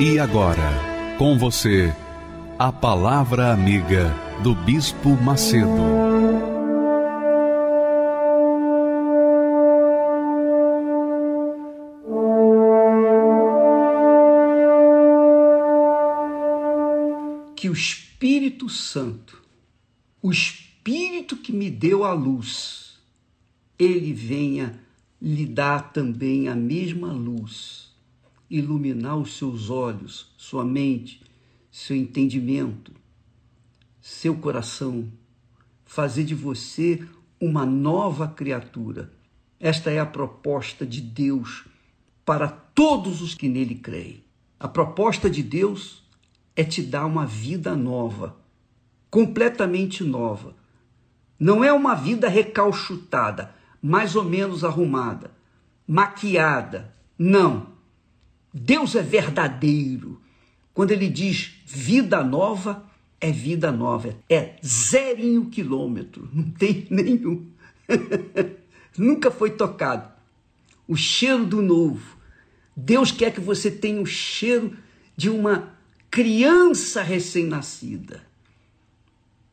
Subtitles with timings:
[0.00, 1.92] E agora, com você,
[2.56, 5.66] a Palavra Amiga do Bispo Macedo.
[17.56, 19.42] Que o Espírito Santo,
[20.22, 23.00] o Espírito que me deu a luz,
[23.76, 24.78] ele venha
[25.20, 27.87] lhe dar também a mesma luz
[28.50, 31.22] iluminar os seus olhos, sua mente,
[31.70, 32.92] seu entendimento,
[34.00, 35.10] seu coração,
[35.84, 37.06] fazer de você
[37.40, 39.12] uma nova criatura.
[39.60, 41.66] Esta é a proposta de Deus
[42.24, 44.24] para todos os que nele creem.
[44.58, 46.02] A proposta de Deus
[46.56, 48.36] é te dar uma vida nova,
[49.10, 50.56] completamente nova.
[51.38, 55.30] Não é uma vida recalchutada, mais ou menos arrumada,
[55.86, 56.94] maquiada.
[57.16, 57.77] Não
[58.52, 60.20] Deus é verdadeiro.
[60.72, 62.88] Quando ele diz vida nova,
[63.20, 64.16] é vida nova.
[64.28, 67.46] É zerinho quilômetro, não tem nenhum.
[68.96, 70.10] Nunca foi tocado.
[70.86, 72.16] O cheiro do novo.
[72.76, 74.76] Deus quer que você tenha o cheiro
[75.16, 75.74] de uma
[76.10, 78.22] criança recém-nascida.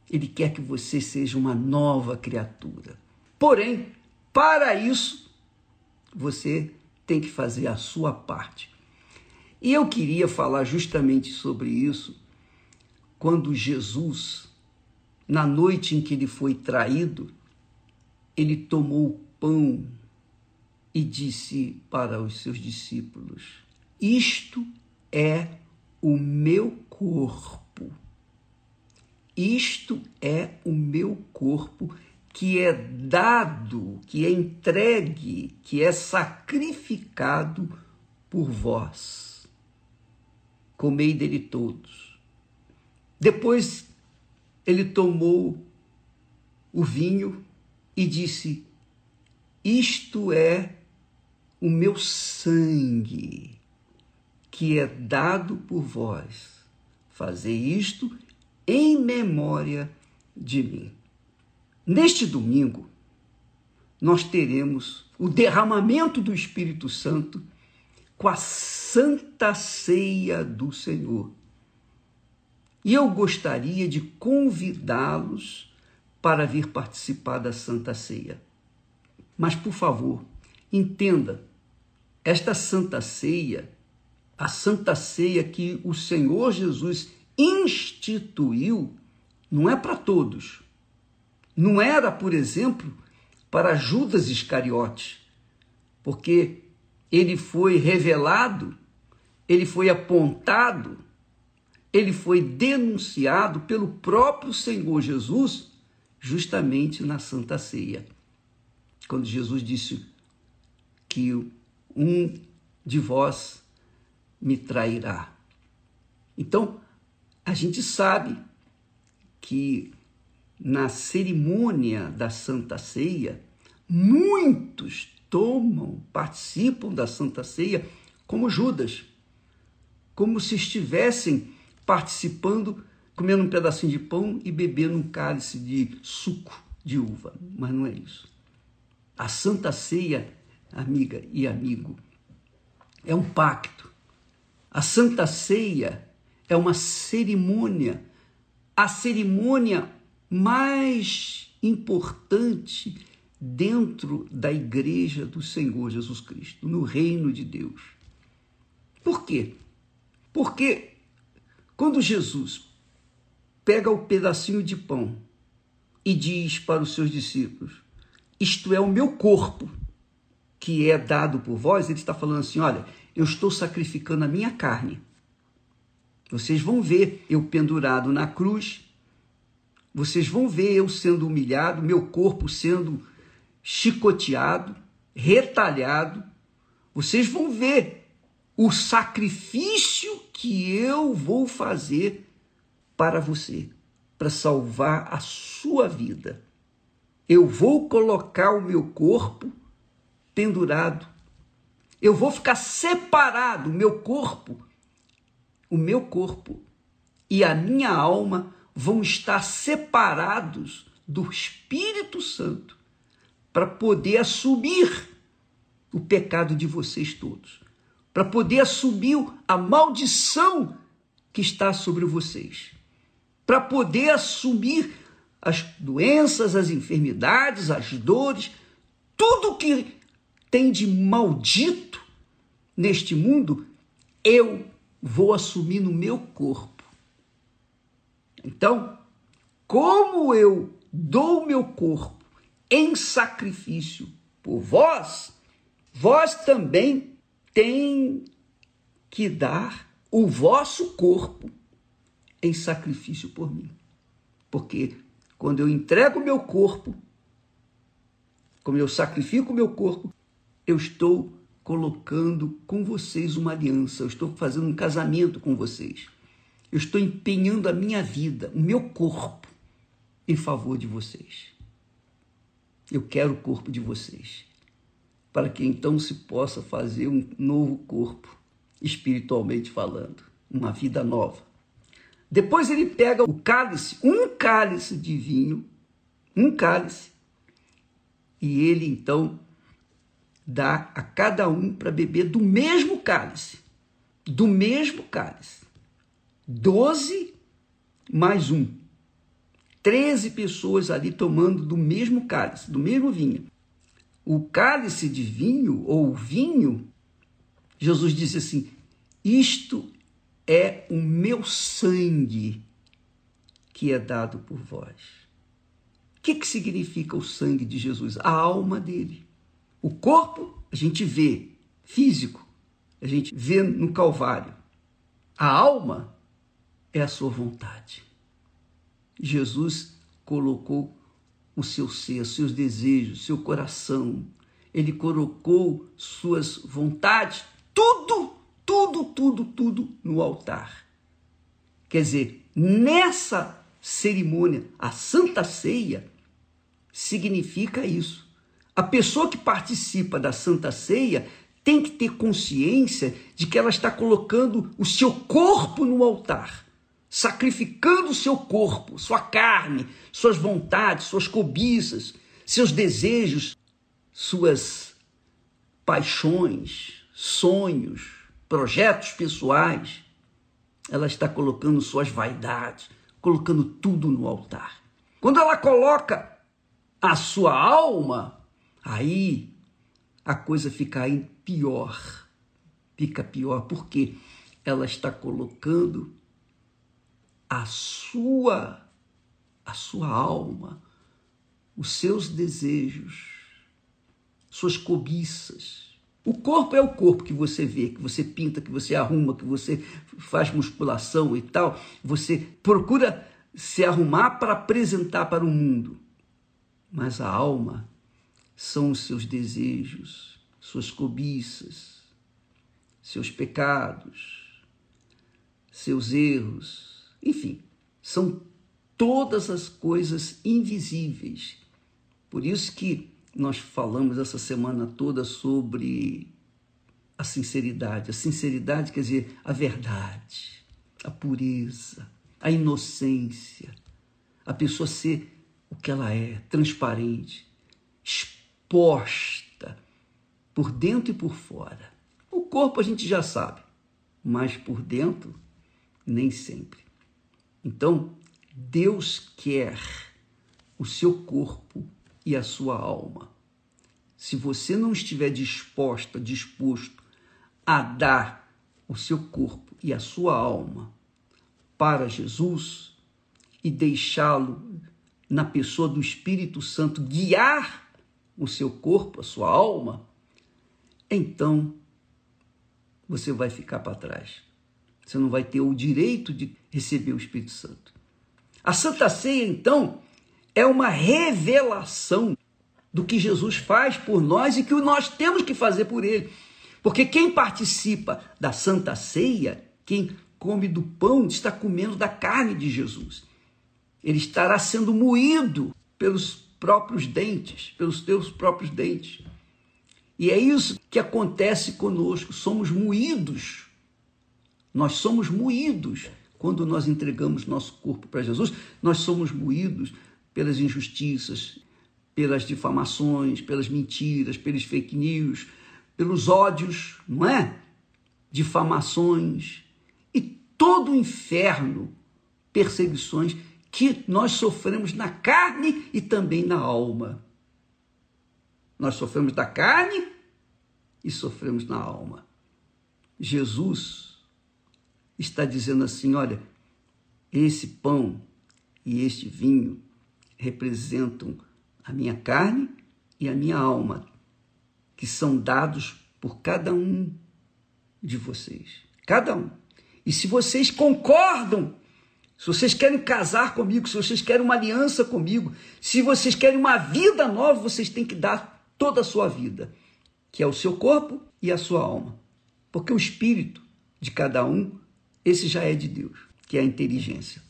[0.09, 2.97] Ele quer que você seja uma nova criatura.
[3.39, 3.87] Porém,
[4.31, 5.31] para isso,
[6.15, 6.71] você
[7.05, 8.74] tem que fazer a sua parte.
[9.61, 12.15] E eu queria falar justamente sobre isso
[13.17, 14.47] quando Jesus,
[15.27, 17.31] na noite em que ele foi traído,
[18.35, 19.85] ele tomou o pão
[20.93, 23.43] e disse para os seus discípulos:
[23.99, 24.65] Isto
[25.11, 25.47] é
[26.01, 27.91] o meu corpo.
[29.35, 31.93] Isto é o meu corpo
[32.29, 37.67] que é dado, que é entregue, que é sacrificado
[38.29, 39.34] por vós
[40.77, 42.17] comei dele todos.
[43.19, 43.87] Depois
[44.65, 45.57] ele tomou
[46.73, 47.43] o vinho
[47.95, 48.63] e disse:
[49.63, 50.75] Isto é
[51.61, 53.51] o meu sangue,
[54.51, 56.55] que é dado por vós.
[57.11, 58.15] Fazei isto
[58.67, 59.89] em memória
[60.35, 60.91] de mim.
[61.85, 62.89] Neste domingo,
[64.01, 67.41] nós teremos o derramamento do Espírito Santo
[68.17, 71.31] com a Santa Ceia do Senhor.
[72.83, 75.73] E eu gostaria de convidá-los
[76.21, 78.41] para vir participar da Santa Ceia.
[79.37, 80.23] Mas, por favor,
[80.71, 81.43] entenda,
[82.23, 83.69] esta Santa Ceia,
[84.37, 88.93] a Santa Ceia que o Senhor Jesus instituiu,
[89.51, 90.61] não é para todos.
[91.55, 92.95] Não era, por exemplo,
[93.49, 95.19] para Judas Iscariotes,
[96.03, 96.64] porque
[97.17, 98.77] ele foi revelado,
[99.47, 100.97] ele foi apontado,
[101.93, 105.71] ele foi denunciado pelo próprio Senhor Jesus,
[106.19, 108.05] justamente na Santa Ceia.
[109.07, 110.05] Quando Jesus disse
[111.07, 111.33] que
[111.95, 112.33] um
[112.85, 113.63] de vós
[114.41, 115.33] me trairá.
[116.37, 116.81] Então,
[117.45, 118.37] a gente sabe
[119.39, 119.93] que
[120.59, 123.41] na cerimônia da Santa Ceia,
[123.87, 127.85] muitos tomam, participam da Santa Ceia
[128.25, 129.03] como Judas,
[130.15, 131.53] como se estivessem
[131.85, 132.85] participando,
[133.17, 137.33] comendo um pedacinho de pão e bebendo um cálice de suco de uva.
[137.57, 138.31] Mas não é isso.
[139.17, 140.33] A Santa Ceia,
[140.71, 141.97] amiga e amigo,
[143.03, 143.91] é um pacto.
[144.71, 146.07] A Santa Ceia
[146.47, 148.01] é uma cerimônia,
[148.73, 149.91] a cerimônia
[150.29, 157.81] mais importante dentro da igreja do Senhor Jesus Cristo, no reino de Deus.
[159.03, 159.53] Por quê?
[160.33, 160.93] Porque
[161.77, 162.67] quando Jesus
[163.63, 165.17] pega o pedacinho de pão
[166.03, 167.73] e diz para os seus discípulos:
[168.39, 169.69] Isto é o meu corpo
[170.59, 172.85] que é dado por vós, ele está falando assim: Olha,
[173.15, 174.99] eu estou sacrificando a minha carne.
[176.31, 178.83] Vocês vão ver eu pendurado na cruz,
[179.93, 183.01] vocês vão ver eu sendo humilhado, meu corpo sendo
[183.67, 184.75] chicoteado,
[185.15, 186.23] retalhado.
[186.93, 188.07] Vocês vão ver
[188.55, 192.29] o sacrifício que eu vou fazer
[192.95, 193.67] para você,
[194.19, 196.43] para salvar a sua vida.
[197.27, 199.51] Eu vou colocar o meu corpo
[200.35, 201.07] pendurado.
[201.99, 204.63] Eu vou ficar separado, o meu corpo,
[205.71, 206.61] o meu corpo
[207.27, 212.74] e a minha alma vão estar separados do Espírito Santo
[213.55, 215.07] para poder assumir
[215.93, 217.61] o pecado de vocês todos,
[218.13, 220.77] para poder assumir a maldição
[221.31, 222.71] que está sobre vocês,
[223.47, 224.93] para poder assumir
[225.41, 228.51] as doenças, as enfermidades, as dores,
[229.15, 230.01] tudo que
[230.51, 232.03] tem de maldito
[232.75, 233.65] neste mundo,
[234.21, 234.65] eu
[235.01, 236.83] vou assumir no meu corpo.
[238.43, 238.99] Então,
[239.65, 242.14] como eu dou o meu corpo
[242.75, 244.09] em sacrifício
[244.43, 245.31] por vós,
[245.93, 247.17] vós também
[247.53, 248.25] tem
[249.09, 251.49] que dar o vosso corpo
[252.43, 253.71] em sacrifício por mim.
[254.51, 254.97] Porque
[255.37, 256.93] quando eu entrego o meu corpo,
[258.61, 260.13] como eu sacrifico o meu corpo,
[260.67, 261.31] eu estou
[261.63, 266.09] colocando com vocês uma aliança, eu estou fazendo um casamento com vocês.
[266.69, 269.47] Eu estou empenhando a minha vida, o meu corpo,
[270.27, 271.54] em favor de vocês.
[272.95, 274.45] Eu quero o corpo de vocês,
[275.33, 278.39] para que então se possa fazer um novo corpo,
[278.81, 281.43] espiritualmente falando, uma vida nova.
[282.31, 285.65] Depois ele pega o cálice, um cálice de vinho,
[286.33, 287.11] um cálice,
[288.41, 289.37] e ele então
[290.47, 293.59] dá a cada um para beber do mesmo cálice.
[294.23, 295.65] Do mesmo cálice.
[296.47, 297.33] Doze
[298.09, 298.84] mais um.
[299.85, 303.45] Treze pessoas ali tomando do mesmo cálice, do mesmo vinho.
[304.25, 306.91] O cálice de vinho, ou vinho,
[307.77, 308.67] Jesus disse assim:
[309.23, 309.87] Isto
[310.47, 312.63] é o meu sangue
[313.75, 314.95] que é dado por vós.
[316.17, 318.17] O que, que significa o sangue de Jesus?
[318.17, 319.23] A alma dele.
[319.83, 321.49] O corpo a gente vê,
[321.83, 322.43] físico,
[322.99, 324.51] a gente vê no Calvário.
[325.37, 326.17] A alma
[326.91, 328.01] é a sua vontade.
[329.19, 330.95] Jesus colocou
[331.55, 334.25] o seu ser, seus desejos, seu coração.
[334.73, 338.33] Ele colocou suas vontades, tudo,
[338.65, 340.85] tudo, tudo, tudo no altar.
[341.87, 346.05] Quer dizer, nessa cerimônia, a Santa Ceia
[346.91, 348.27] significa isso.
[348.75, 351.27] A pessoa que participa da Santa Ceia
[351.63, 356.64] tem que ter consciência de que ela está colocando o seu corpo no altar,
[357.15, 362.13] sacrificando seu corpo, sua carne, suas vontades, suas cobiças,
[362.45, 363.55] seus desejos,
[364.11, 364.95] suas
[365.85, 368.11] paixões, sonhos,
[368.49, 370.03] projetos pessoais.
[370.89, 372.89] Ela está colocando suas vaidades,
[373.21, 374.81] colocando tudo no altar.
[375.21, 376.37] Quando ela coloca
[377.01, 378.45] a sua alma
[378.85, 379.51] Aí
[380.23, 381.01] a coisa fica
[381.43, 382.29] pior.
[382.95, 384.15] Fica pior porque
[384.63, 386.13] ela está colocando
[387.61, 388.81] a sua
[389.65, 390.79] a sua alma,
[391.75, 393.31] os seus desejos,
[394.49, 395.97] suas cobiças.
[396.23, 399.43] O corpo é o corpo que você vê, que você pinta, que você arruma, que
[399.43, 399.77] você
[400.19, 401.79] faz musculação e tal.
[402.03, 405.97] Você procura se arrumar para apresentar para o mundo.
[406.91, 407.89] Mas a alma
[408.55, 412.03] são os seus desejos, suas cobiças,
[413.01, 414.61] seus pecados,
[415.71, 416.94] seus erros,
[417.25, 417.63] enfim,
[418.01, 418.41] são
[418.95, 421.57] todas as coisas invisíveis.
[422.29, 426.33] Por isso que nós falamos essa semana toda sobre
[427.17, 428.11] a sinceridade.
[428.11, 430.63] A sinceridade quer dizer a verdade,
[431.03, 432.07] a pureza,
[432.39, 433.73] a inocência,
[434.45, 437.47] a pessoa ser o que ela é, transparente,
[438.03, 439.77] exposta
[440.53, 441.91] por dentro e por fora.
[442.31, 443.61] O corpo a gente já sabe,
[444.23, 445.35] mas por dentro
[446.05, 446.84] nem sempre.
[447.65, 448.15] Então,
[448.55, 449.79] Deus quer
[450.77, 451.83] o seu corpo
[452.23, 453.27] e a sua alma.
[454.15, 457.03] Se você não estiver disposta, disposto
[457.65, 458.55] a dar
[458.87, 460.93] o seu corpo e a sua alma
[461.75, 462.95] para Jesus
[463.63, 464.79] e deixá-lo
[465.27, 467.91] na pessoa do Espírito Santo guiar
[468.37, 470.07] o seu corpo, a sua alma,
[471.09, 471.73] então
[473.09, 474.43] você vai ficar para trás.
[475.03, 477.93] Você não vai ter o direito de receber o Espírito Santo.
[478.61, 480.01] A Santa Ceia, então,
[480.53, 482.37] é uma revelação
[482.93, 486.29] do que Jesus faz por nós e que nós temos que fazer por ele.
[486.83, 492.69] Porque quem participa da Santa Ceia, quem come do pão, está comendo da carne de
[492.69, 493.23] Jesus.
[494.03, 499.23] Ele estará sendo moído pelos próprios dentes, pelos teus próprios dentes.
[500.19, 503.67] E é isso que acontece conosco, somos moídos.
[504.73, 509.93] Nós somos moídos quando nós entregamos nosso corpo para Jesus, nós somos moídos
[510.33, 511.59] pelas injustiças,
[512.13, 515.47] pelas difamações, pelas mentiras, pelos fake news,
[515.97, 517.59] pelos ódios, não é?
[518.31, 519.63] Difamações
[520.13, 521.93] e todo o inferno,
[522.51, 523.35] perseguições
[523.71, 527.23] que nós sofremos na carne e também na alma.
[528.77, 530.07] Nós sofremos da carne
[531.03, 532.25] e sofremos na alma.
[533.19, 534.04] Jesus
[535.17, 536.41] está dizendo assim: olha,
[537.31, 538.21] esse pão
[538.85, 539.81] e este vinho
[540.37, 541.37] representam
[541.83, 542.69] a minha carne
[543.19, 544.05] e a minha alma,
[544.95, 547.13] que são dados por cada um
[548.01, 548.83] de vocês.
[549.05, 549.49] Cada um.
[550.05, 551.75] E se vocês concordam,
[552.37, 556.77] se vocês querem casar comigo, se vocês querem uma aliança comigo, se vocês querem uma
[556.77, 559.73] vida nova, vocês têm que dar toda a sua vida,
[560.31, 562.19] que é o seu corpo e a sua alma.
[562.71, 563.61] Porque o espírito
[563.99, 564.77] de cada um,
[565.25, 566.17] esse já é de Deus,
[566.47, 567.41] que é a inteligência.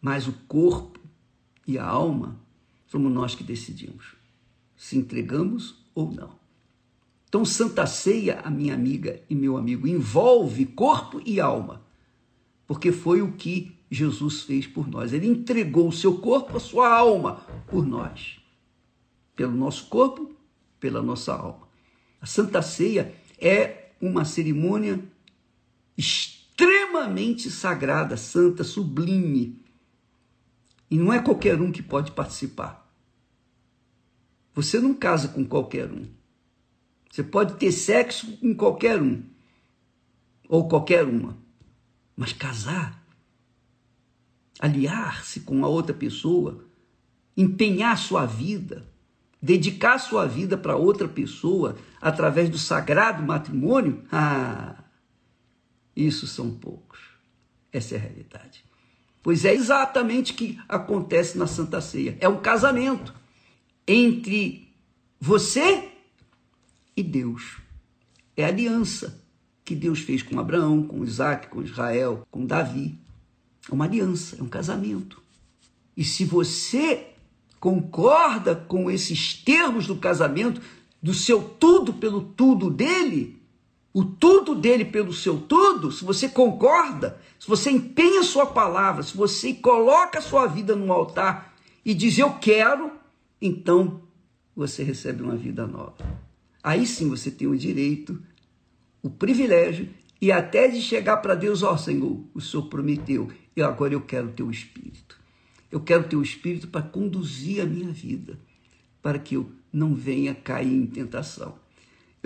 [0.00, 0.98] Mas o corpo
[1.66, 2.40] e a alma
[2.86, 4.16] somos nós que decidimos
[4.76, 6.36] se entregamos ou não.
[7.28, 11.82] Então, Santa Ceia, a minha amiga e meu amigo, envolve corpo e alma,
[12.66, 15.12] porque foi o que Jesus fez por nós.
[15.12, 18.38] Ele entregou o seu corpo, a sua alma, por nós.
[19.34, 20.34] Pelo nosso corpo
[20.78, 21.66] pela nossa alma.
[22.20, 25.02] A Santa Ceia é uma cerimônia
[26.56, 29.62] extremamente sagrada, santa, sublime.
[30.90, 32.90] E não é qualquer um que pode participar.
[34.54, 36.06] Você não casa com qualquer um.
[37.10, 39.22] Você pode ter sexo com qualquer um,
[40.48, 41.36] ou qualquer uma.
[42.16, 43.02] Mas casar,
[44.58, 46.64] aliar-se com a outra pessoa,
[47.36, 48.86] empenhar sua vida,
[49.42, 54.85] dedicar sua vida para outra pessoa através do sagrado matrimônio, ah,
[55.96, 56.98] isso são poucos.
[57.72, 58.64] Essa é a realidade.
[59.22, 62.16] Pois é exatamente o que acontece na Santa Ceia.
[62.20, 63.14] É um casamento
[63.88, 64.68] entre
[65.18, 65.88] você
[66.96, 67.58] e Deus.
[68.36, 69.24] É a aliança
[69.64, 72.96] que Deus fez com Abraão, com Isaac, com Israel, com Davi.
[73.68, 75.20] É uma aliança, é um casamento.
[75.96, 77.08] E se você
[77.58, 80.60] concorda com esses termos do casamento,
[81.02, 83.42] do seu tudo pelo tudo dele,
[83.96, 89.16] o tudo dele pelo seu tudo, se você concorda, se você empenha sua palavra, se
[89.16, 92.92] você coloca sua vida no altar e diz eu quero,
[93.40, 94.02] então
[94.54, 95.96] você recebe uma vida nova.
[96.62, 98.22] Aí sim você tem o direito,
[99.02, 99.88] o privilégio
[100.20, 104.02] e até de chegar para Deus, ó oh, Senhor, o Senhor prometeu, e agora eu
[104.02, 105.18] quero o teu espírito.
[105.72, 108.38] Eu quero o Espírito para conduzir a minha vida,
[109.00, 111.54] para que eu não venha cair em tentação.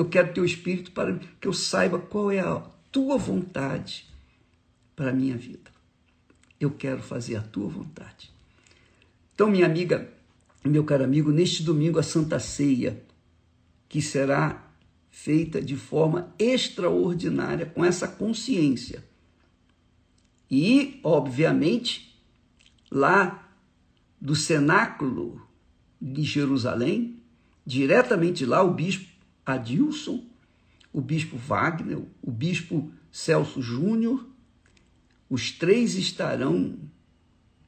[0.01, 4.07] Eu quero ter o Espírito para que eu saiba qual é a tua vontade
[4.97, 5.71] para a minha vida.
[6.59, 8.33] Eu quero fazer a tua vontade.
[9.35, 10.11] Então, minha amiga,
[10.65, 13.05] meu caro amigo, neste domingo a Santa Ceia,
[13.91, 14.73] que será
[15.11, 19.05] feita de forma extraordinária, com essa consciência.
[20.51, 22.19] E, obviamente,
[22.91, 23.53] lá
[24.19, 25.47] do cenáculo
[26.01, 27.21] de Jerusalém,
[27.67, 29.10] diretamente lá, o bispo
[29.51, 30.25] Adilson,
[30.93, 34.27] o bispo Wagner, o bispo Celso Júnior,
[35.29, 36.79] os três estarão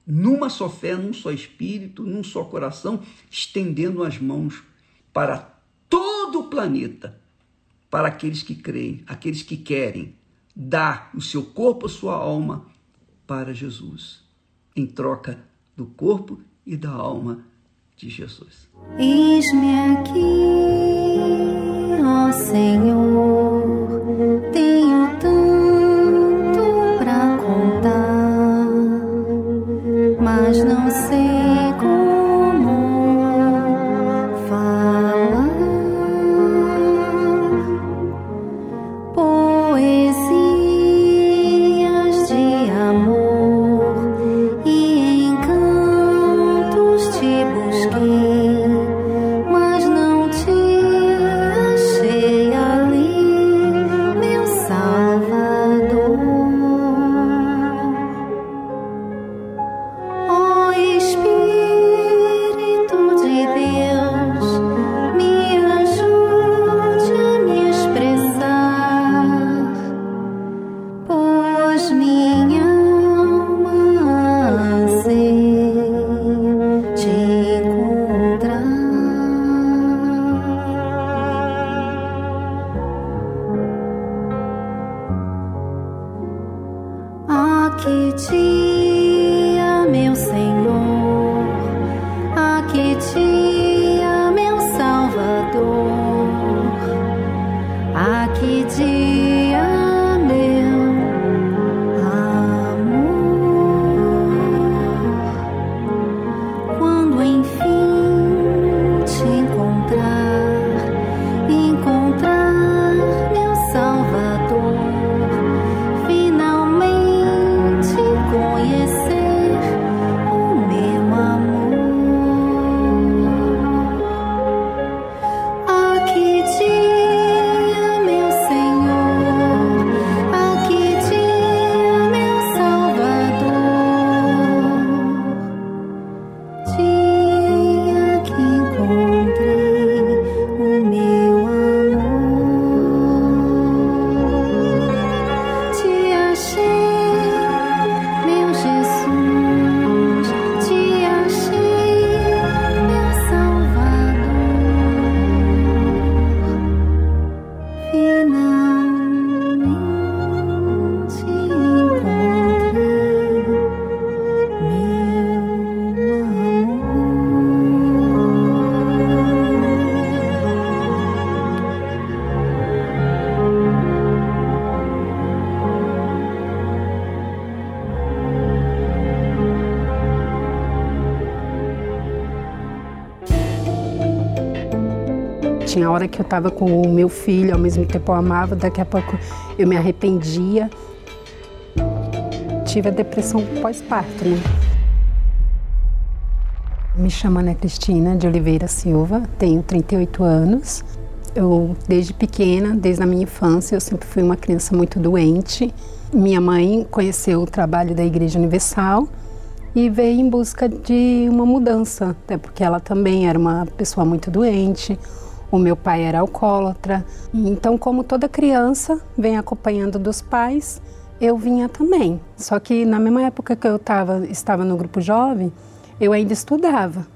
[0.06, 4.62] numa só fé, num só espírito, num só coração, estendendo as mãos
[5.12, 7.20] para todo o planeta,
[7.88, 10.14] para aqueles que creem, aqueles que querem
[10.54, 12.66] dar o seu corpo, a sua alma
[13.26, 14.22] para Jesus
[14.74, 15.38] em troca
[15.76, 17.44] do corpo e da alma
[17.96, 18.68] de Jesus.
[18.98, 20.81] Eis-me aqui,
[22.32, 23.41] Senhor,
[186.02, 188.84] hora que eu estava com o meu filho, ao mesmo tempo eu amava, daqui a
[188.84, 189.16] pouco
[189.56, 190.68] eu me arrependia.
[192.66, 194.38] Tive a depressão pós-parto, né?
[196.96, 200.84] Me chamo Ana Cristina de Oliveira Silva, tenho 38 anos.
[201.34, 205.72] Eu, desde pequena, desde a minha infância, eu sempre fui uma criança muito doente.
[206.12, 209.08] Minha mãe conheceu o trabalho da Igreja Universal
[209.74, 214.30] e veio em busca de uma mudança, até porque ela também era uma pessoa muito
[214.30, 214.98] doente.
[215.52, 217.04] O meu pai era alcoólatra.
[217.34, 220.80] Então, como toda criança vem acompanhando dos pais,
[221.20, 222.18] eu vinha também.
[222.38, 225.52] Só que na mesma época que eu tava, estava no grupo jovem,
[226.00, 227.06] eu ainda estudava.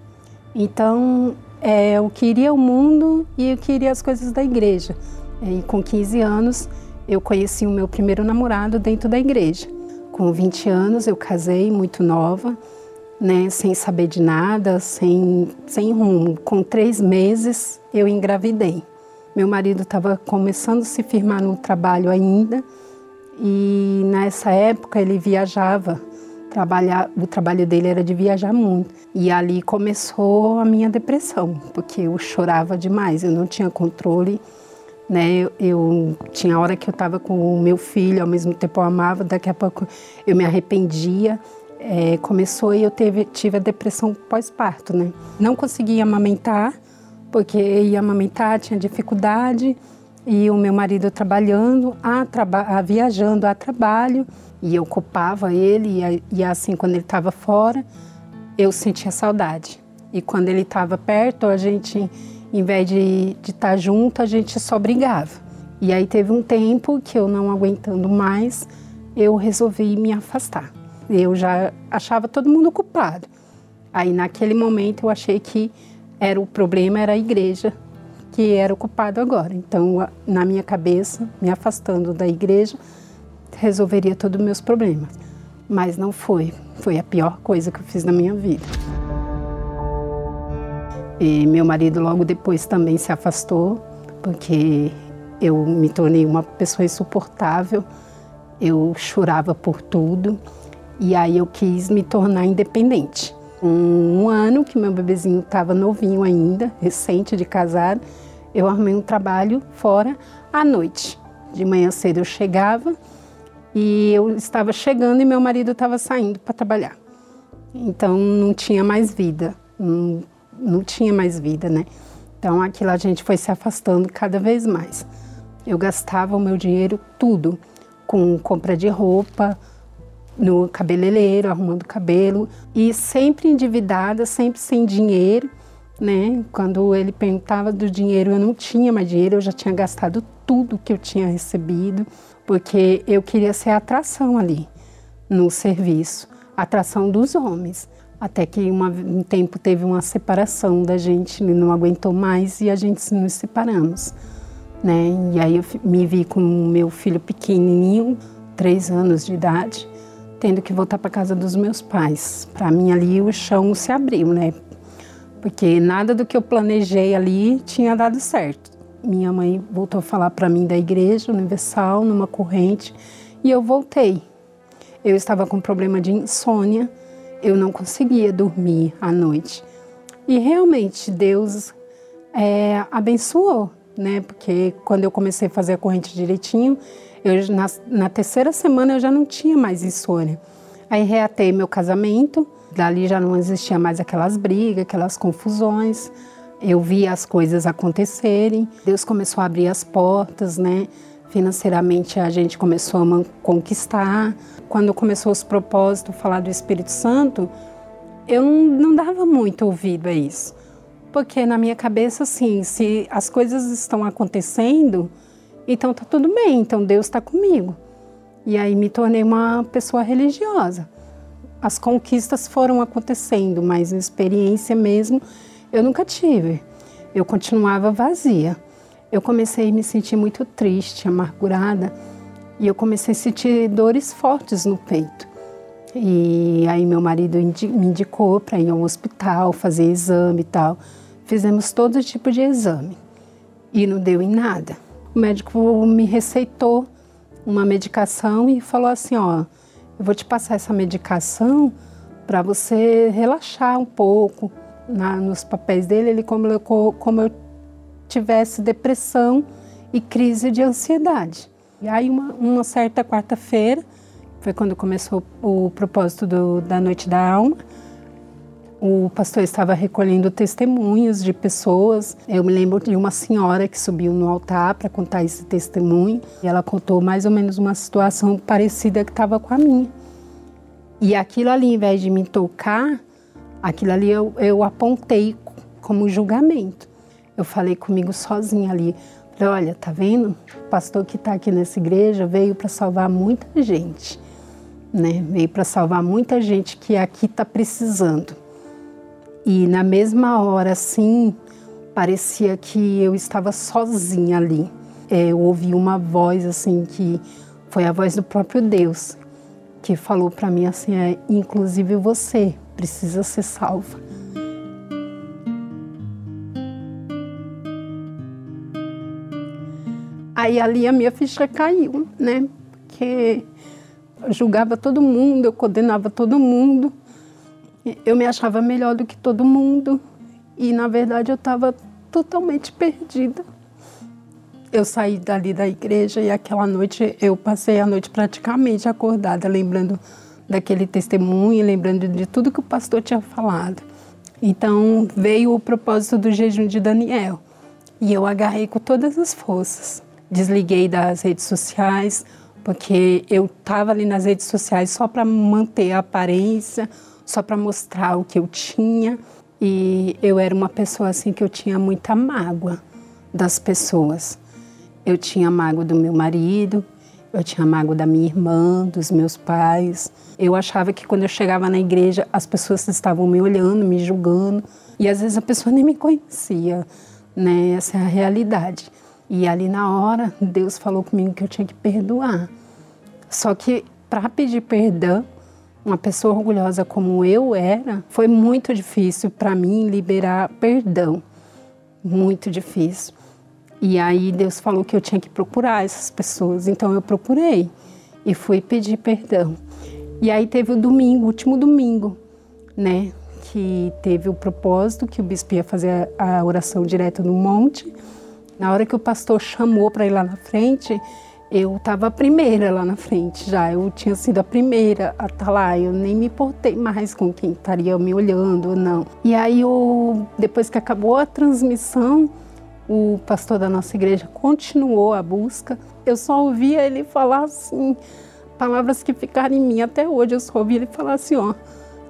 [0.55, 4.95] Então, é, eu queria o mundo e eu queria as coisas da igreja.
[5.43, 6.69] E com 15 anos,
[7.09, 9.67] eu conheci o meu primeiro namorado dentro da igreja.
[10.13, 12.55] Com 20 anos, eu casei muito nova,
[13.21, 16.37] né, sem saber de nada, sem, sem rumo.
[16.45, 18.83] Com três meses, eu engravidei.
[19.35, 22.63] Meu marido estava começando a se firmar no trabalho ainda
[23.39, 26.01] e nessa época ele viajava
[26.51, 28.95] trabalhar, o trabalho dele era de viajar muito.
[29.15, 34.41] E ali começou a minha depressão, porque eu chorava demais, eu não tinha controle.
[35.09, 35.31] Né?
[35.31, 38.85] Eu, eu tinha hora que eu estava com o meu filho, ao mesmo tempo eu
[38.85, 39.87] amava, daqui a pouco
[40.27, 41.39] eu me arrependia.
[41.79, 45.13] É, começou e eu teve, tive a depressão pós-parto, né?
[45.39, 46.75] Não conseguia amamentar,
[47.31, 49.77] porque ia amamentar, tinha dificuldade,
[50.27, 54.27] e o meu marido trabalhando, a, traba a viajando a trabalho,
[54.61, 57.85] e eu ocupava ele, e, e assim, quando ele estava fora,
[58.59, 59.81] eu sentia saudade.
[60.13, 62.11] E quando ele estava perto, a gente,
[62.53, 65.31] em vez de estar tá junto, a gente só brigava.
[65.81, 68.67] E aí teve um tempo que eu não aguentando mais,
[69.15, 70.73] eu resolvi me afastar.
[71.09, 73.27] Eu já achava todo mundo culpado.
[73.93, 75.71] Aí naquele momento eu achei que
[76.19, 77.73] era o problema era a igreja
[78.37, 79.55] que era o culpado agora.
[79.55, 82.77] Então, na minha cabeça, me afastando da igreja,
[83.57, 85.09] resolveria todos os meus problemas.
[85.67, 86.53] Mas não foi.
[86.75, 88.63] Foi a pior coisa que eu fiz na minha vida.
[91.19, 93.83] E meu marido logo depois também se afastou,
[94.23, 94.93] porque
[95.41, 97.83] eu me tornei uma pessoa insuportável.
[98.61, 100.39] Eu chorava por tudo
[100.99, 103.35] e aí eu quis me tornar independente.
[103.63, 108.01] Um, um ano que meu bebezinho estava novinho ainda, recente de casado,
[108.55, 110.17] eu arrumei um trabalho fora
[110.53, 111.19] à noite.
[111.53, 112.95] De manhã cedo eu chegava,
[113.79, 116.97] e eu estava chegando e meu marido estava saindo para trabalhar.
[117.75, 120.23] Então não tinha mais vida, não,
[120.59, 121.85] não tinha mais vida, né?
[122.39, 125.07] Então aquilo a gente foi se afastando cada vez mais.
[125.67, 127.59] Eu gastava o meu dinheiro tudo
[128.07, 129.59] com compra de roupa,
[130.39, 135.49] no cabeleireiro, arrumando cabelo e sempre endividada, sempre sem dinheiro,
[136.01, 136.45] né?
[136.53, 140.79] Quando ele perguntava do dinheiro, eu não tinha mais dinheiro, eu já tinha gastado tudo
[140.83, 142.07] que eu tinha recebido
[142.47, 144.69] porque eu queria ser atração ali
[145.29, 147.89] no serviço, atração dos homens.
[148.19, 152.71] Até que uma, um tempo teve uma separação da gente, ele não aguentou mais e
[152.71, 154.15] a gente nos separamos.
[154.83, 155.11] Né?
[155.35, 158.17] E aí eu me vi com meu filho pequenininho,
[158.57, 159.87] três anos de idade,
[160.41, 162.49] tendo que voltar para casa dos meus pais.
[162.55, 164.53] Para mim ali o chão se abriu, né?
[165.41, 170.31] Porque nada do que eu planejei ali tinha dado certo minha mãe voltou a falar
[170.31, 172.95] para mim da Igreja Universal, numa corrente,
[173.43, 174.23] e eu voltei.
[175.05, 176.91] Eu estava com problema de insônia,
[177.43, 179.63] eu não conseguia dormir à noite.
[180.27, 181.73] E realmente Deus
[182.35, 184.21] é, abençoou, né?
[184.21, 186.77] Porque quando eu comecei a fazer a corrente direitinho,
[187.27, 190.41] eu, na, na terceira semana eu já não tinha mais insônia.
[190.89, 196.11] Aí reatei meu casamento, dali já não existia mais aquelas brigas, aquelas confusões.
[196.63, 200.87] Eu vi as coisas acontecerem, Deus começou a abrir as portas, né?
[201.29, 204.35] Financeiramente a gente começou a conquistar.
[204.69, 207.51] Quando começou os propósitos, falar do Espírito Santo,
[208.29, 210.55] eu não, não dava muito ouvido a isso.
[211.13, 215.11] Porque na minha cabeça, assim, se as coisas estão acontecendo,
[215.67, 217.77] então tá tudo bem, então Deus está comigo.
[218.45, 220.89] E aí me tornei uma pessoa religiosa.
[221.61, 225.21] As conquistas foram acontecendo, mas experiência mesmo
[225.73, 226.63] eu nunca tive.
[227.15, 228.57] Eu continuava vazia.
[229.11, 231.93] Eu comecei a me sentir muito triste, amargurada,
[232.59, 235.27] e eu comecei a sentir dores fortes no peito.
[235.95, 240.79] E aí meu marido me indicou para ir ao hospital, fazer exame e tal.
[241.25, 242.97] Fizemos todo tipo de exame
[243.73, 244.77] e não deu em nada.
[245.17, 246.87] O médico me receitou
[247.47, 249.47] uma medicação e falou assim, ó,
[249.99, 251.73] eu vou te passar essa medicação
[252.27, 254.53] para você relaxar um pouco,
[254.87, 257.31] na, nos papéis dele, ele colocou como eu
[258.07, 259.43] tivesse depressão
[259.91, 261.51] e crise de ansiedade.
[261.81, 263.83] E aí, uma, uma certa quarta-feira,
[264.41, 267.57] foi quando começou o propósito do, da Noite da Alma,
[268.81, 272.17] o pastor estava recolhendo testemunhos de pessoas.
[272.29, 276.47] Eu me lembro de uma senhora que subiu no altar para contar esse testemunho e
[276.47, 279.89] ela contou mais ou menos uma situação parecida que estava com a minha.
[281.01, 283.01] E aquilo ali, em vez de me tocar,
[283.63, 285.37] aquilo ali eu, eu apontei
[285.81, 286.89] como julgamento.
[287.37, 288.95] Eu falei comigo sozinha ali.
[289.37, 290.35] Falei, olha, tá vendo?
[290.55, 294.19] O pastor que está aqui nessa igreja veio para salvar muita gente,
[294.93, 295.23] né?
[295.29, 298.46] Veio para salvar muita gente que aqui está precisando.
[299.49, 301.33] E na mesma hora, assim,
[301.95, 304.69] parecia que eu estava sozinha ali.
[305.09, 307.21] É, eu ouvi uma voz, assim, que
[307.71, 309.17] foi a voz do próprio Deus,
[309.83, 314.01] que falou para mim assim: é, inclusive você precisa ser salva.
[320.35, 322.49] Aí ali a minha ficha caiu, né?
[322.89, 323.45] Porque
[324.25, 326.93] eu julgava todo mundo, eu condenava todo mundo
[328.05, 330.01] eu me achava melhor do que todo mundo
[330.57, 331.75] e na verdade eu estava
[332.11, 333.45] totalmente perdida.
[334.73, 339.99] Eu saí dali da igreja e aquela noite eu passei a noite praticamente acordada, lembrando
[340.49, 343.83] daquele testemunho, lembrando de tudo que o pastor tinha falado.
[344.43, 347.41] Então veio o propósito do jejum de Daniel
[348.01, 350.03] e eu agarrei com todas as forças.
[350.31, 352.25] Desliguei das redes sociais,
[352.65, 356.91] porque eu estava ali nas redes sociais só para manter a aparência,
[357.27, 359.19] só para mostrar o que eu tinha.
[359.61, 362.81] E eu era uma pessoa assim que eu tinha muita mágoa
[363.35, 364.39] das pessoas.
[365.05, 366.85] Eu tinha mágoa do meu marido,
[367.33, 370.11] eu tinha mágoa da minha irmã, dos meus pais.
[370.39, 374.65] Eu achava que quando eu chegava na igreja, as pessoas estavam me olhando, me julgando,
[374.99, 376.87] e às vezes a pessoa nem me conhecia,
[377.35, 377.71] né?
[377.71, 378.91] Essa é a realidade.
[379.29, 382.49] E ali na hora, Deus falou comigo que eu tinha que perdoar.
[383.29, 385.25] Só que para pedir perdão,
[385.87, 391.23] uma pessoa orgulhosa como eu era, foi muito difícil para mim liberar perdão.
[392.03, 393.15] Muito difícil.
[393.81, 396.67] E aí Deus falou que eu tinha que procurar essas pessoas.
[396.67, 397.71] Então eu procurei
[398.25, 399.57] e fui pedir perdão.
[400.21, 402.17] E aí teve o domingo, o último domingo,
[402.77, 403.13] né?
[403.53, 407.95] Que teve o propósito que o bispo ia fazer a oração direta no monte.
[408.59, 411.01] Na hora que o pastor chamou para ir lá na frente,
[411.51, 415.47] eu estava a primeira lá na frente já, eu tinha sido a primeira a estar
[415.47, 419.07] tá lá, eu nem me importei mais com quem estaria me olhando ou não.
[419.23, 422.29] E aí, eu, depois que acabou a transmissão,
[422.89, 425.79] o pastor da nossa igreja continuou a busca.
[426.05, 427.97] Eu só ouvia ele falar assim,
[428.59, 431.55] palavras que ficaram em mim até hoje, eu só ouvia ele falar assim, ó,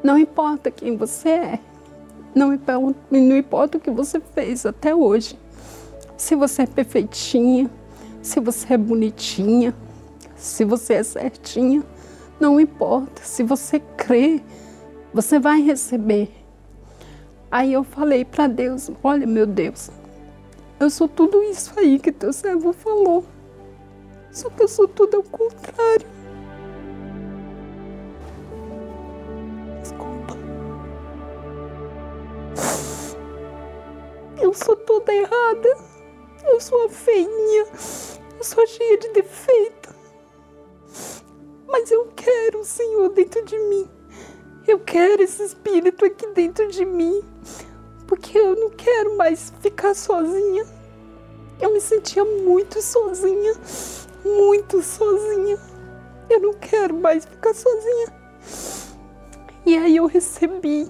[0.03, 1.59] não importa quem você é,
[2.35, 2.59] não
[3.11, 5.39] não importa o que você fez até hoje,
[6.17, 7.71] se você é perfeitinha,
[8.27, 9.73] se você é bonitinha,
[10.35, 11.85] se você é certinha,
[12.41, 13.23] não importa.
[13.23, 14.43] Se você crê,
[15.15, 16.29] você vai receber.
[17.49, 19.91] Aí eu falei para Deus: Olha, meu Deus,
[20.81, 23.25] eu sou tudo isso aí que teu servo falou.
[24.33, 26.07] Só que eu sou tudo ao contrário.
[29.81, 30.37] Desculpa.
[34.43, 35.97] Eu sou toda errada.
[36.49, 37.67] Eu sou a feinha,
[38.47, 39.95] sou cheia de defeito.
[41.67, 43.91] Mas eu quero o Senhor dentro de mim.
[44.67, 47.23] Eu quero esse Espírito aqui dentro de mim.
[48.07, 50.65] Porque eu não quero mais ficar sozinha.
[51.61, 53.55] Eu me sentia muito sozinha.
[54.25, 55.59] Muito sozinha.
[56.31, 58.15] Eu não quero mais ficar sozinha.
[59.65, 60.89] E aí eu recebi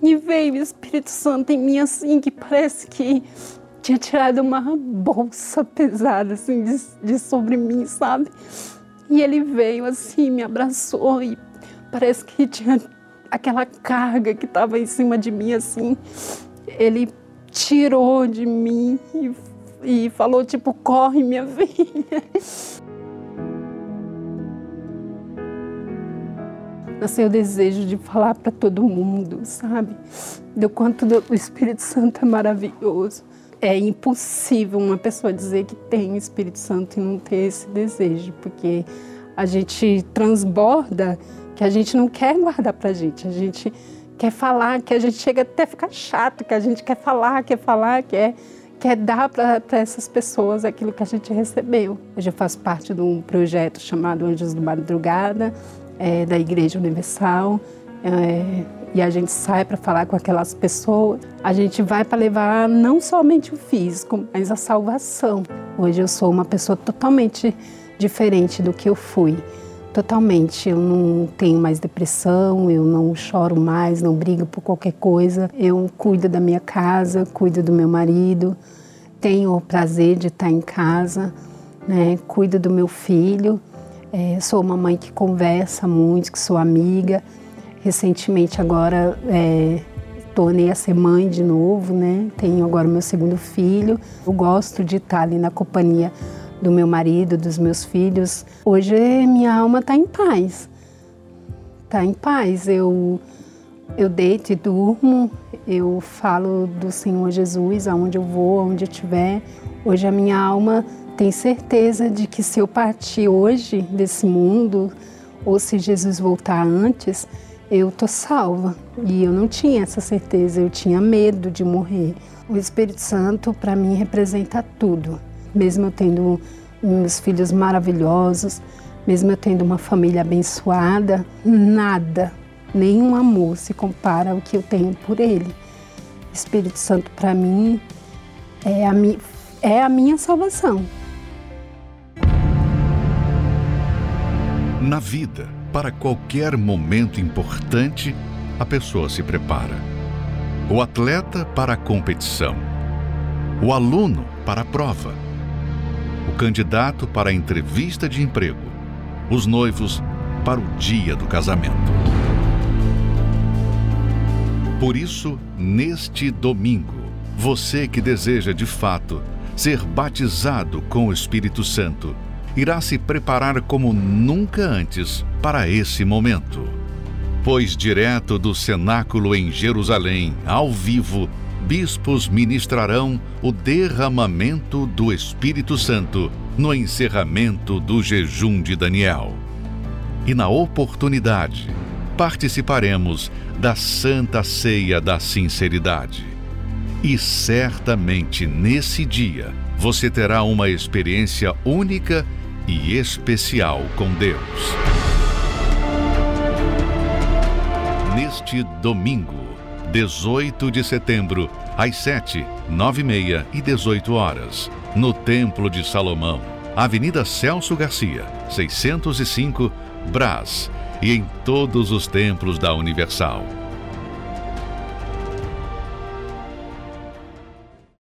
[0.00, 3.22] e veio o Espírito Santo em mim assim, que parece que
[3.82, 8.30] tinha tirado uma bolsa pesada assim de, de sobre mim, sabe?
[9.10, 11.36] E ele veio assim, me abraçou e
[11.90, 12.80] parece que tinha
[13.30, 15.96] aquela carga que estava em cima de mim assim.
[16.66, 17.12] Ele
[17.50, 22.22] tirou de mim e, e falou tipo, corre minha filha.
[27.00, 29.96] Nasceu o desejo de falar para todo mundo, sabe?
[30.54, 33.31] Do quanto o Espírito Santo é maravilhoso
[33.62, 38.84] é impossível uma pessoa dizer que tem Espírito Santo e não ter esse desejo, porque
[39.36, 41.16] a gente transborda
[41.54, 43.72] que a gente não quer guardar para a gente, a gente
[44.18, 47.44] quer falar, que a gente chega até a ficar chato, que a gente quer falar,
[47.44, 48.34] quer falar, quer,
[48.80, 51.96] quer dar para essas pessoas aquilo que a gente recebeu.
[52.16, 55.54] Hoje eu faço parte de um projeto chamado Anjos do Madrugada,
[56.00, 57.60] é, da Igreja Universal.
[58.04, 62.68] É, e a gente sai para falar com aquelas pessoas, a gente vai para levar
[62.68, 65.42] não somente o físico, mas a salvação.
[65.78, 67.54] Hoje eu sou uma pessoa totalmente
[67.98, 69.36] diferente do que eu fui.
[69.92, 70.68] Totalmente.
[70.68, 75.50] Eu não tenho mais depressão, eu não choro mais, não brigo por qualquer coisa.
[75.54, 78.56] Eu cuido da minha casa, cuido do meu marido,
[79.20, 81.32] tenho o prazer de estar em casa,
[81.86, 82.18] né?
[82.26, 83.60] cuido do meu filho.
[84.12, 87.22] É, sou uma mãe que conversa muito, que sou amiga.
[87.82, 89.80] Recentemente agora é,
[90.34, 92.28] tornei a ser mãe de novo, né?
[92.36, 93.98] Tenho agora meu segundo filho.
[94.26, 96.12] Eu gosto de estar ali na companhia
[96.60, 98.46] do meu marido, dos meus filhos.
[98.64, 98.94] Hoje
[99.26, 100.68] minha alma está em paz.
[101.84, 102.68] Está em paz.
[102.68, 103.20] Eu
[103.96, 105.30] eu deito e durmo.
[105.66, 109.42] Eu falo do Senhor Jesus aonde eu vou, aonde eu estiver.
[109.84, 110.84] Hoje a minha alma
[111.16, 114.92] tem certeza de que se eu partir hoje desse mundo
[115.44, 117.26] ou se Jesus voltar antes,
[117.72, 118.76] eu tô salva.
[119.02, 122.14] E eu não tinha essa certeza, eu tinha medo de morrer.
[122.46, 125.18] O Espírito Santo para mim representa tudo.
[125.54, 126.38] Mesmo eu tendo
[126.82, 128.60] meus filhos maravilhosos,
[129.06, 132.30] mesmo eu tendo uma família abençoada, nada,
[132.74, 135.54] nenhum amor se compara ao que eu tenho por ele.
[136.30, 137.80] O Espírito Santo para mim
[138.66, 139.18] é a, mi
[139.62, 140.84] é a minha salvação.
[144.80, 148.14] Na vida, para qualquer momento importante,
[148.58, 149.76] a pessoa se prepara.
[150.70, 152.54] O atleta para a competição,
[153.62, 155.14] o aluno para a prova,
[156.28, 158.70] o candidato para a entrevista de emprego,
[159.30, 160.02] os noivos
[160.44, 161.72] para o dia do casamento.
[164.78, 167.02] Por isso, neste domingo,
[167.36, 169.22] você que deseja de fato
[169.56, 172.14] ser batizado com o Espírito Santo,
[172.56, 176.68] irá se preparar como nunca antes para esse momento.
[177.44, 181.28] Pois, direto do cenáculo em Jerusalém, ao vivo,
[181.66, 189.34] bispos ministrarão o derramamento do Espírito Santo no encerramento do jejum de Daniel.
[190.26, 191.68] E na oportunidade,
[192.16, 196.24] participaremos da Santa Ceia da Sinceridade.
[197.02, 202.24] E certamente nesse dia você terá uma experiência única
[202.72, 204.40] e especial com Deus.
[208.14, 209.42] Neste domingo,
[209.90, 216.40] 18 de setembro, às 7, 9 e meia e 18 horas, no Templo de Salomão,
[216.74, 219.70] Avenida Celso Garcia, 605,
[220.10, 220.70] Brás,
[221.02, 223.44] e em todos os templos da Universal.